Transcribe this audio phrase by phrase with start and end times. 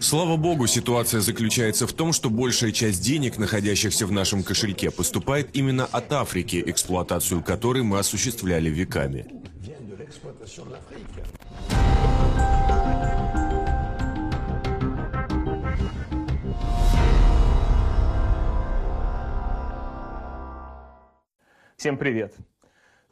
[0.00, 5.54] Слава богу, ситуация заключается в том, что большая часть денег, находящихся в нашем кошельке, поступает
[5.56, 9.26] именно от Африки, эксплуатацию которой мы осуществляли веками.
[21.76, 22.34] Всем привет!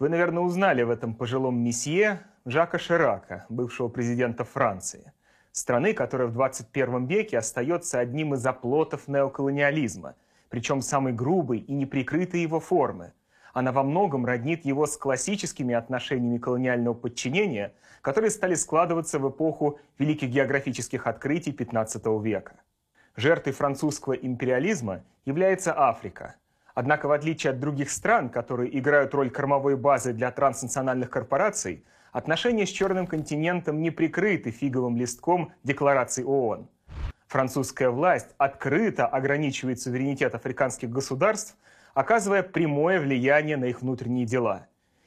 [0.01, 5.13] Вы, наверное, узнали в этом пожилом месье Жака Ширака, бывшего президента Франции,
[5.51, 10.15] страны, которая в 21 веке остается одним из оплотов неоколониализма,
[10.49, 13.13] причем самой грубой и неприкрытой его формы.
[13.53, 19.81] Она во многом роднит его с классическими отношениями колониального подчинения, которые стали складываться в эпоху
[19.99, 22.61] великих географических открытий XV века.
[23.17, 26.37] Жертвой французского империализма является Африка–
[26.77, 32.67] Однако, в отличие от других стран, которые играют роль кормовой базы для транснациональных корпораций, отношения
[32.67, 36.69] с Черным континентом не прикрыты фиговым листком Декларации ООН.
[37.29, 41.57] Французская власть открыто ограничивает суверенитет африканских государств,
[41.95, 44.67] оказывая прямое влияние на их внутренние дела.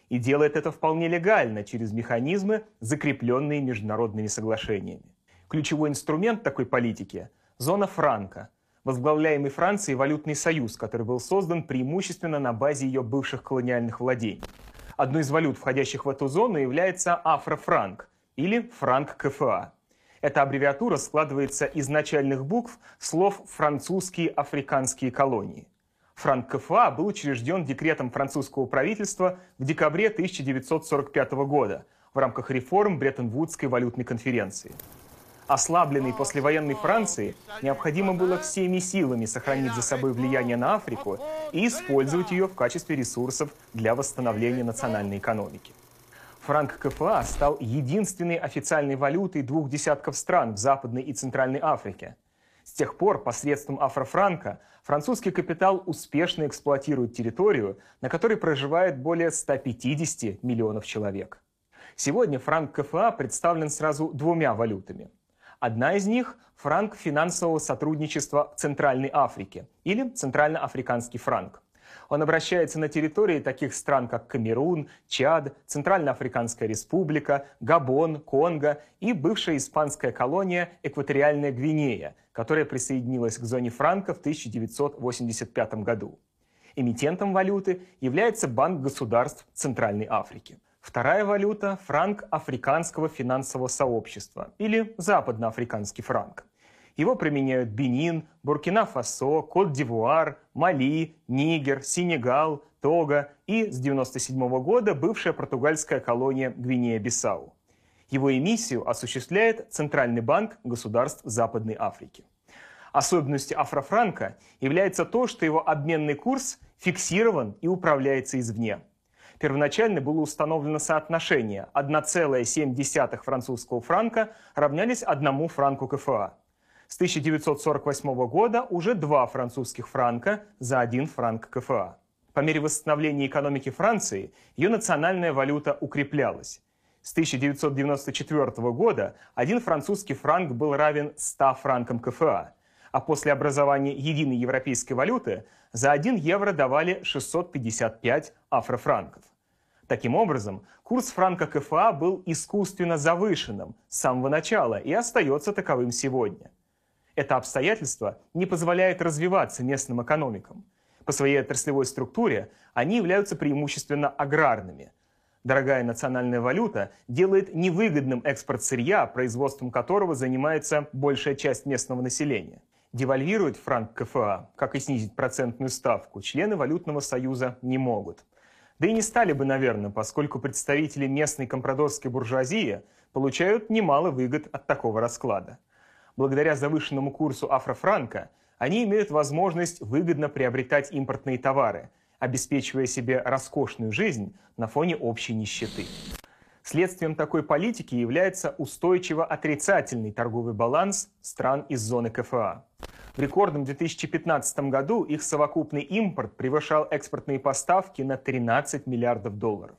[0.10, 5.14] И делает это вполне легально через механизмы, закрепленные международными соглашениями.
[5.48, 8.50] Ключевой инструмент такой политики– зона франка–
[8.90, 14.42] возглавляемый Францией валютный союз, который был создан преимущественно на базе ее бывших колониальных владений.
[14.98, 19.74] Одной из валют, входящих в эту зону, является афрофранк или франк КФА.
[20.22, 25.68] Эта аббревиатура складывается из начальных букв слов «французские африканские колонии».
[26.16, 33.70] Франк КФА был учрежден декретом французского правительства в декабре 1945 года в рамках реформ Бреттон-Вудской
[33.70, 34.72] валютной конференции.
[35.50, 41.18] Ослабленной послевоенной Франции необходимо было всеми силами сохранить за собой влияние на Африку
[41.52, 45.74] и использовать ее в качестве ресурсов для восстановления национальной экономики.
[46.42, 52.16] Франк КФА стал единственной официальной валютой двух десятков стран в Западной и Центральной Африке.
[52.64, 60.44] С тех пор посредством афрофранка французский капитал успешно эксплуатирует территорию, на которой проживает более 150
[60.44, 61.42] миллионов человек.
[61.96, 65.10] Сегодня франк КФА представлен сразу двумя валютами–
[65.60, 71.62] Одна из них– франк финансового сотрудничества Центральной Африке или Центральноафриканский франк.
[72.08, 79.58] Он обращается на территории таких стран, как Камерун, Чад, Центральноафриканская республика, Габон, Конго и бывшая
[79.58, 86.20] испанская колония Экваториальная Гвинея, которая присоединилась к зоне франка в 1985 году.
[86.78, 96.04] Эмитентом валюты является Банк государств Центральной Африки– Вторая валюта– франк Африканского финансового сообщества или западноафриканский
[96.04, 96.46] франк.
[96.96, 106.00] Его применяют Бенин, Буркина-Фасо, Кот-д'Ивуар, Мали, Нигер, Сенегал, Того и с 1997 года бывшая португальская
[106.00, 107.54] колония Гвинея-Бисау.
[108.10, 112.24] Его эмиссию осуществляет Центральный банк государств Западной Африки.
[112.94, 118.80] Особенностью афрофранка является то, что его обменный курс фиксирован и управляется извне–
[119.40, 126.34] Первоначально было установлено соотношение 1,7 французского франка равнялись одному франку КФА.
[126.90, 131.98] С 1948 года уже два французских франка за один франк КФА.
[132.34, 136.62] По мере восстановления экономики Франции ее национальная валюта укреплялась.
[137.02, 142.56] С 1994 года один французский франк был равен 100 франкам КФА,
[142.92, 149.29] а после образования единой европейской валюты за 1 евро давали 655 афрофранков.
[149.90, 156.52] Таким образом, курс франка КФА был искусственно завышенным с самого начала и остается таковым сегодня.
[157.16, 160.64] Это обстоятельство не позволяет развиваться местным экономикам.
[161.06, 164.92] По своей отраслевой структуре они являются преимущественно аграрными.
[165.44, 172.62] Дорогая национальная валюта делает невыгодным экспорт сырья, производством которого занимается большая часть местного населения.
[172.94, 178.24] Девальвировать франк КФА, как и снизить процентную ставку, члены валютного союза не могут–
[178.80, 182.82] да и не стали бы, наверное, поскольку представители местной компрадорской буржуазии
[183.12, 185.58] получают немало выгод от такого расклада.
[186.16, 191.90] Благодаря завышенному курсу афрофранка они имеют возможность выгодно приобретать импортные товары,
[192.20, 195.86] обеспечивая себе роскошную жизнь на фоне общей нищеты.
[196.72, 202.64] Следствием такой политики является устойчиво отрицательный торговый баланс стран из зоны КФА.
[203.16, 209.76] В рекордном 2015 году их совокупный импорт превышал экспортные поставки на 13 миллиардов долларов.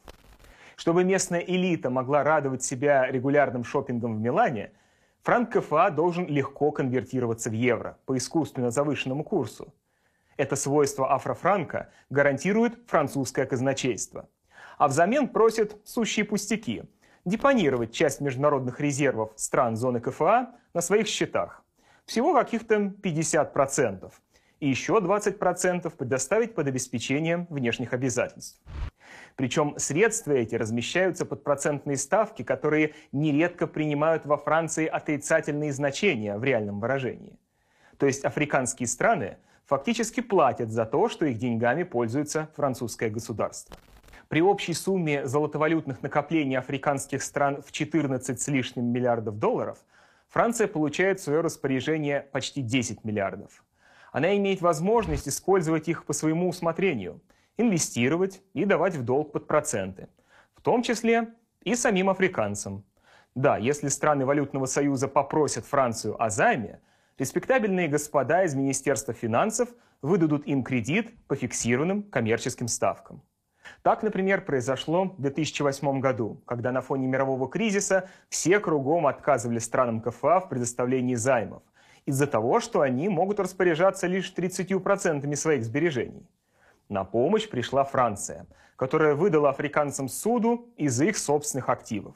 [0.75, 4.73] Чтобы местная элита могла радовать себя регулярным шопингом в Милане,
[5.23, 9.73] франк КФА должен легко конвертироваться в евро по искусственно завышенному курсу.
[10.37, 14.29] Это свойство афрофранка гарантирует французское казначейство.
[14.81, 16.85] А взамен просит сущие пустяки–
[17.27, 21.63] депонировать часть международных резервов стран зоны КФА на своих счетах.
[22.07, 24.11] Всего каких-то 50%.
[24.61, 28.59] И еще 20% предоставить под обеспечение внешних обязательств.
[29.37, 36.43] Причем средства эти размещаются под процентные ставки, которые нередко принимают во Франции отрицательные значения в
[36.43, 37.39] реальном выражении.
[37.99, 39.37] То есть африканские страны
[39.67, 43.77] фактически платят за то, что их деньгами пользуется французское государство.
[44.31, 49.79] При общей сумме золотовалютных накоплений африканских стран в 14 с лишним миллиардов долларов
[50.29, 53.65] Франция получает в свое распоряжение почти 10 миллиардов.
[54.13, 57.21] Она имеет возможность использовать их по своему усмотрению–
[57.57, 60.07] инвестировать и давать в долг под проценты,
[60.55, 61.31] в том числе
[61.65, 62.85] и самим африканцам.
[63.35, 66.81] Да, если страны валютного союза попросят Францию о займе,
[67.19, 69.71] респектабельные господа из Министерства финансов
[70.03, 73.25] выдадут им кредит по фиксированным коммерческим ставкам.
[73.83, 80.03] Так, например, произошло в 2008 году, когда на фоне мирового кризиса все кругом отказывали странам
[80.03, 81.63] КФА в предоставлении займов
[82.05, 86.27] из-за того, что они могут распоряжаться лишь 30% своих сбережений.
[86.89, 88.47] На помощь пришла Франция,
[88.77, 92.15] которая выдала африканцам суду из их собственных активов.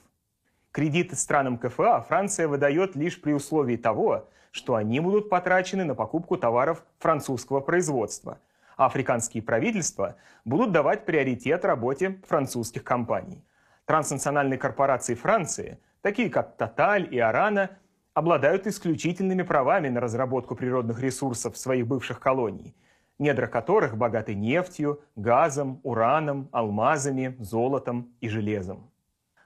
[0.70, 6.36] Кредиты странам КФА Франция выдает лишь при условии того, что они будут потрачены на покупку
[6.36, 8.38] товаров французского производства,
[8.76, 13.44] африканские правительства будут давать приоритет работе французских компаний.
[13.84, 17.70] Транснациональные корпорации Франции, такие как Total и Арана,
[18.14, 22.74] обладают исключительными правами на разработку природных ресурсов своих бывших колоний–
[23.18, 28.90] недра которых богаты нефтью, газом, ураном, алмазами, золотом и железом.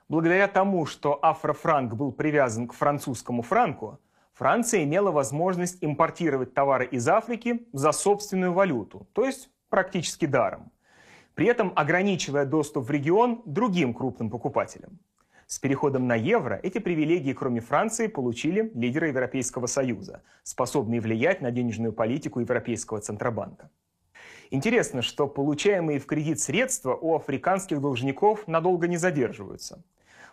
[0.08, 3.98] Благодаря тому, что афрофранк был привязан к французскому франку,
[4.38, 10.70] Франция имела возможность импортировать товары из Африки за собственную валюту, то есть практически даром,
[11.34, 15.00] при этом ограничивая доступ в регион другим крупным покупателям.
[15.48, 21.50] С переходом на евро эти привилегии, кроме Франции, получили лидеры Европейского Союза, способные влиять на
[21.50, 23.70] денежную политику Европейского Центробанка.
[24.52, 29.82] Интересно, что получаемые в кредит средства у африканских должников надолго не задерживаются.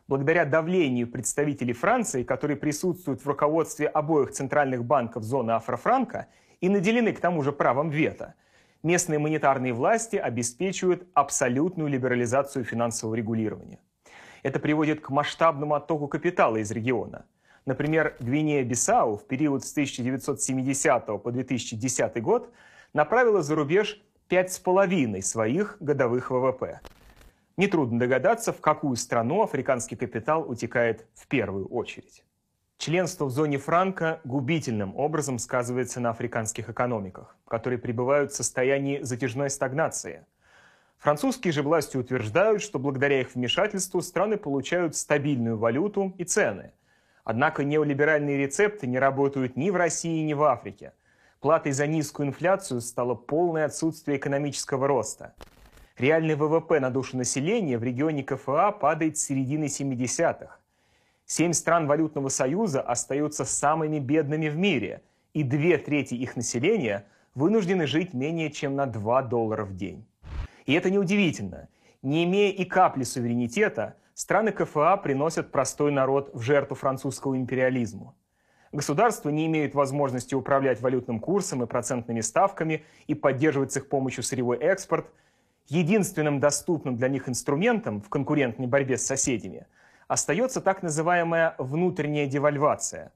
[0.07, 6.27] Благодаря давлению представителей Франции, которые присутствуют в руководстве обоих центральных банков зоны Афрофранка
[6.61, 8.35] и наделены к тому же правом вето,
[8.83, 13.79] местные монетарные власти обеспечивают абсолютную либерализацию финансового регулирования.
[14.43, 17.25] Это приводит к масштабному оттоку капитала из региона.
[17.65, 22.53] Например, Гвинея-Бисау в период с 1970 по 2010 год
[22.93, 23.99] направила за рубеж
[24.29, 26.79] 5,5 своих годовых ВВП.
[27.57, 32.23] Нетрудно догадаться, в какую страну африканский капитал утекает в первую очередь.
[32.77, 39.49] Членство в зоне франка губительным образом сказывается на африканских экономиках, которые пребывают в состоянии затяжной
[39.49, 40.25] стагнации–
[41.05, 46.71] Французские же власти утверждают, что благодаря их вмешательству страны получают стабильную валюту и цены.
[47.23, 50.93] Однако неолиберальные рецепты не работают ни в России, ни в Африке.
[51.41, 55.35] Платой за низкую инфляцию стало полное отсутствие экономического роста.
[55.97, 60.59] Реальный ВВП на душу населения в регионе КФА падает с середины 70-х.
[61.25, 65.03] Семь стран валютного союза остаются самыми бедными в мире,
[65.33, 70.06] и две трети их населения вынуждены жить менее чем на 2 доллара в день.
[70.65, 71.69] И это неудивительно.
[72.01, 78.15] Не имея и капли суверенитета, страны КФА приносят простой народ в жертву французскому империализму.
[78.74, 84.24] Государства не имеют возможности управлять валютным курсом и процентными ставками и поддерживать с их помощью
[84.24, 85.08] сырьевой экспорт.
[85.67, 89.67] Единственным доступным для них инструментом в конкурентной борьбе с соседями
[90.07, 93.12] остается так называемая внутренняя девальвация.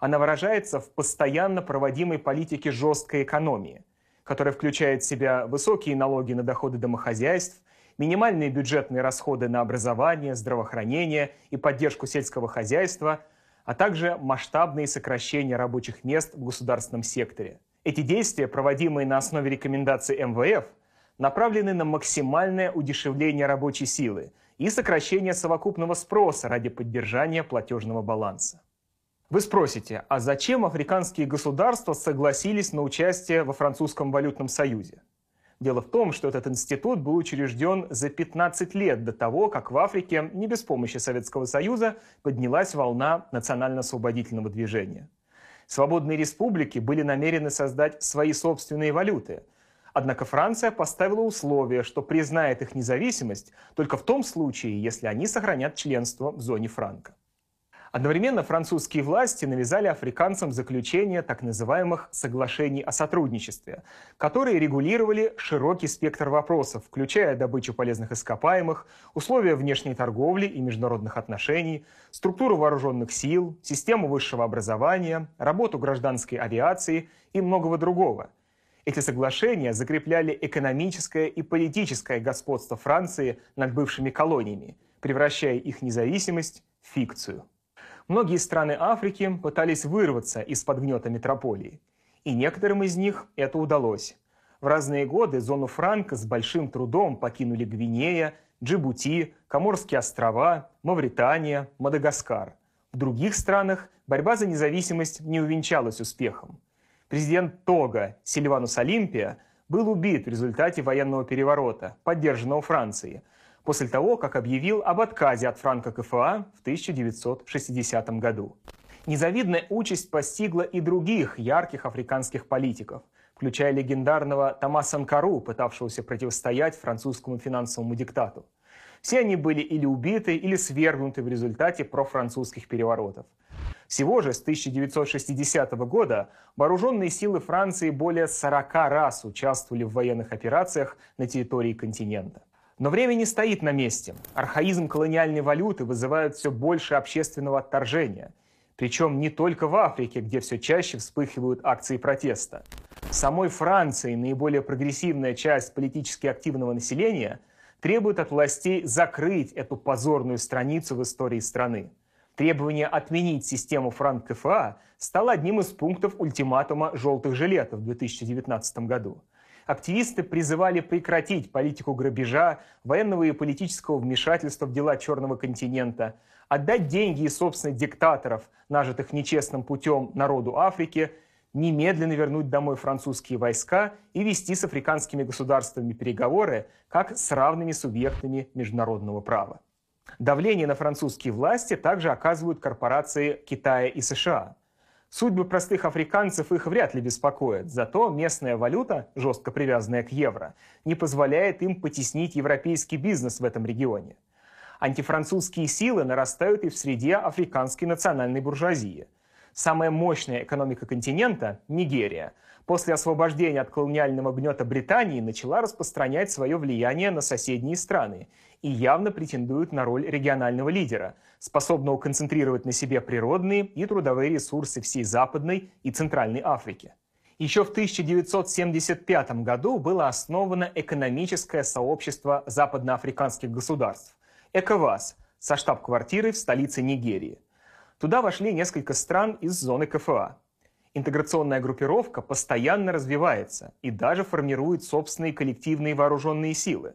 [0.00, 3.84] Она выражается в постоянно проводимой политике жесткой экономии–
[4.24, 7.62] которая включает в себя высокие налоги на доходы домохозяйств,
[7.98, 13.20] минимальные бюджетные расходы на образование, здравоохранение и поддержку сельского хозяйства,
[13.64, 17.60] а также масштабные сокращения рабочих мест в государственном секторе.
[17.84, 20.64] Эти действия, проводимые на основе рекомендаций МВФ,
[21.18, 28.60] направлены на максимальное удешевление рабочей силы и сокращение совокупного спроса ради поддержания платежного баланса.
[29.30, 35.02] Вы спросите, а зачем африканские государства согласились на участие во французском валютном союзе?
[35.60, 39.78] Дело в том, что этот институт был учрежден за 15 лет до того, как в
[39.78, 45.08] Африке, не без помощи Советского Союза, поднялась волна национально-освободительного движения.
[45.66, 49.42] Свободные республики были намерены создать свои собственные валюты.
[49.94, 55.76] Однако Франция поставила условие, что признает их независимость только в том случае, если они сохранят
[55.76, 57.14] членство в зоне франка.
[57.92, 63.84] Одновременно французские власти навязали африканцам заключение так называемых соглашений о сотрудничестве,
[64.16, 71.86] которые регулировали широкий спектр вопросов, включая добычу полезных ископаемых, условия внешней торговли и международных отношений,
[72.10, 78.30] структуру вооруженных сил, систему высшего образования, работу гражданской авиации и многого другого.
[78.86, 86.88] Эти соглашения закрепляли экономическое и политическое господство Франции над бывшими колониями, превращая их независимость в
[86.88, 87.46] фикцию.
[88.08, 91.80] Многие страны Африки пытались вырваться из-под гнета метрополии.
[92.24, 94.18] И некоторым из них это удалось.
[94.60, 102.54] В разные годы зону Франка с большим трудом покинули Гвинея, Джибути, Коморские острова, Мавритания, Мадагаскар.
[102.92, 106.60] В других странах борьба за независимость не увенчалась успехом.
[107.08, 113.22] Президент Тога Сильванус Олимпия был убит в результате военного переворота, поддержанного Францией–
[113.64, 118.56] после того, как объявил об отказе от франка КФА в 1960 году.
[119.06, 123.02] Незавидная участь постигла и других ярких африканских политиков,
[123.34, 128.46] включая легендарного Томаса Анкару, пытавшегося противостоять французскому финансовому диктату.
[129.02, 133.26] Все они были или убиты, или свергнуты в результате профранцузских переворотов.
[133.88, 140.96] Всего же с 1960 года вооруженные силы Франции более 40 раз участвовали в военных операциях
[141.18, 142.42] на территории континента.
[142.78, 144.14] Но время не стоит на месте.
[144.34, 148.32] Архаизм колониальной валюты вызывает все больше общественного отторжения.
[148.76, 152.64] Причем не только в Африке, где все чаще вспыхивают акции протеста.
[153.02, 157.38] В самой Франции наиболее прогрессивная часть политически активного населения
[157.80, 161.90] требует от властей закрыть эту позорную страницу в истории страны.
[162.34, 169.22] Требование отменить систему франк КФА стало одним из пунктов ультиматума «желтых жилетов» в 2019 году
[169.66, 176.16] активисты призывали прекратить политику грабежа, военного и политического вмешательства в дела Черного континента,
[176.48, 181.12] отдать деньги и собственных диктаторов, нажитых нечестным путем народу Африки,
[181.52, 188.48] немедленно вернуть домой французские войска и вести с африканскими государствами переговоры как с равными субъектами
[188.54, 189.60] международного права.
[190.18, 194.56] Давление на французские власти также оказывают корпорации Китая и США–
[195.16, 200.96] Судьбы простых африканцев их вряд ли беспокоят, зато местная валюта, жестко привязанная к евро, не
[200.96, 204.16] позволяет им потеснить европейский бизнес в этом регионе.
[204.80, 209.06] Антифранцузские силы нарастают и в среде африканской национальной буржуазии.
[209.52, 212.32] Самая мощная экономика континента– Нигерия–
[212.66, 218.28] после освобождения от колониального гнета Британии начала распространять свое влияние на соседние страны
[218.64, 224.80] и явно претендует на роль регионального лидера, способного концентрировать на себе природные и трудовые ресурсы
[224.80, 226.94] всей Западной и Центральной Африки.
[227.38, 234.16] Еще в 1975 году было основано экономическое сообщество западноафриканских государств–
[234.54, 237.38] ЭКОВАС, со штаб-квартирой в столице Нигерии.
[237.98, 240.38] Туда вошли несколько стран из зоны КФА
[240.94, 246.94] интеграционная группировка постоянно развивается и даже формирует собственные коллективные вооруженные силы.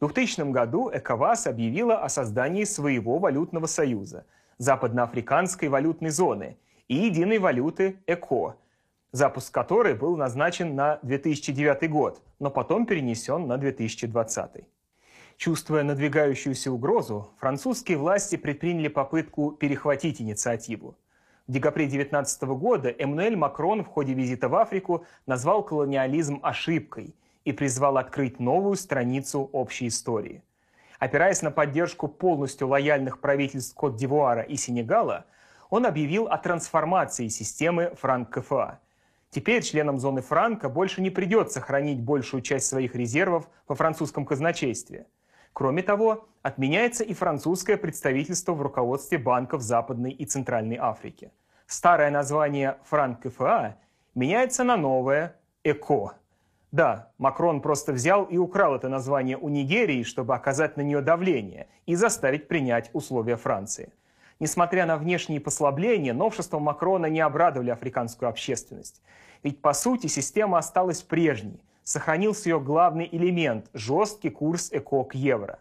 [0.00, 4.26] В 2000 году ЭКОВАС объявила о создании своего валютного союза–
[4.58, 8.54] Западноафриканской валютной зоны и единой валюты ЭКО,
[9.10, 14.64] запуск которой был назначен на 2009 год, но потом перенесен на 2020.
[15.36, 20.96] Чувствуя надвигающуюся угрозу, французские власти предприняли попытку перехватить инициативу–
[21.48, 27.14] в декабре 2019 года Эммануэль Макрон в ходе визита в Африку назвал колониализм ошибкой
[27.48, 30.42] и призвал открыть новую страницу общей истории.
[30.98, 35.24] Опираясь на поддержку полностью лояльных правительств Кот-д'Ивуара и Сенегала,
[35.70, 38.80] он объявил о трансформации системы франк-КФА.
[39.30, 45.06] Теперь членам зоны франка больше не придется хранить большую часть своих резервов во французском казначействе–
[45.58, 51.32] Кроме того, отменяется и французское представительство в руководстве банков Западной и Центральной Африки.
[51.66, 53.76] Старое название «Франк КФА»
[54.14, 56.12] меняется на новое «ЭКО».
[56.70, 61.68] Да, Макрон просто взял и украл это название у Нигерии, чтобы оказать на нее давление
[61.86, 63.92] и заставить принять условия Франции.
[64.38, 69.02] Несмотря на внешние послабления, новшества Макрона не обрадовали африканскую общественность.
[69.42, 75.60] Ведь, по сути, система осталась прежней, сохранился ее главный элемент– жесткий курс ЭКО к евро.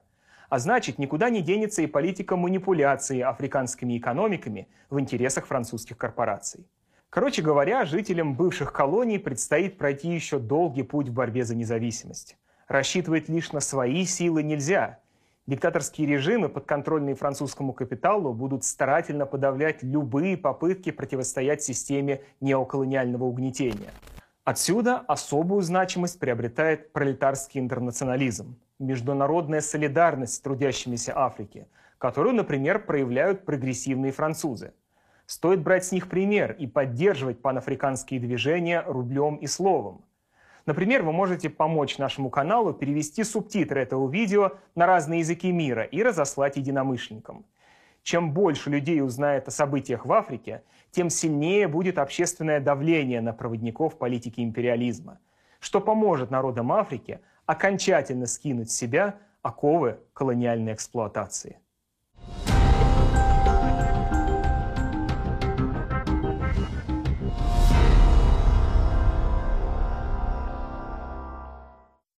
[0.50, 6.66] А значит, никуда не денется и политика манипуляции африканскими экономиками в интересах французских корпораций.
[7.10, 12.38] Короче говоря, жителям бывших колоний предстоит пройти еще долгий путь в борьбе за независимость.
[12.68, 15.00] Рассчитывать лишь на свои силы нельзя.
[15.46, 23.92] Диктаторские режимы, подконтрольные французскому капиталу, будут старательно подавлять любые попытки противостоять системе неоколониального угнетения–
[24.48, 34.14] Отсюда особую значимость приобретает пролетарский интернационализм, международная солидарность с трудящимися Африки, которую, например, проявляют прогрессивные
[34.14, 34.72] французы.
[35.28, 40.06] Стоит брать с них пример и поддерживать панафриканские движения рублем и словом.
[40.66, 46.02] Например, вы можете помочь нашему каналу перевести субтитры этого видео на разные языки мира и
[46.02, 47.46] разослать единомышленникам.
[48.04, 53.98] Чем больше людей узнает о событиях в Африке, тем сильнее будет общественное давление на проводников
[53.98, 55.20] политики империализма,
[55.60, 61.60] что поможет народам Африки окончательно скинуть с себя оковы колониальной эксплуатации.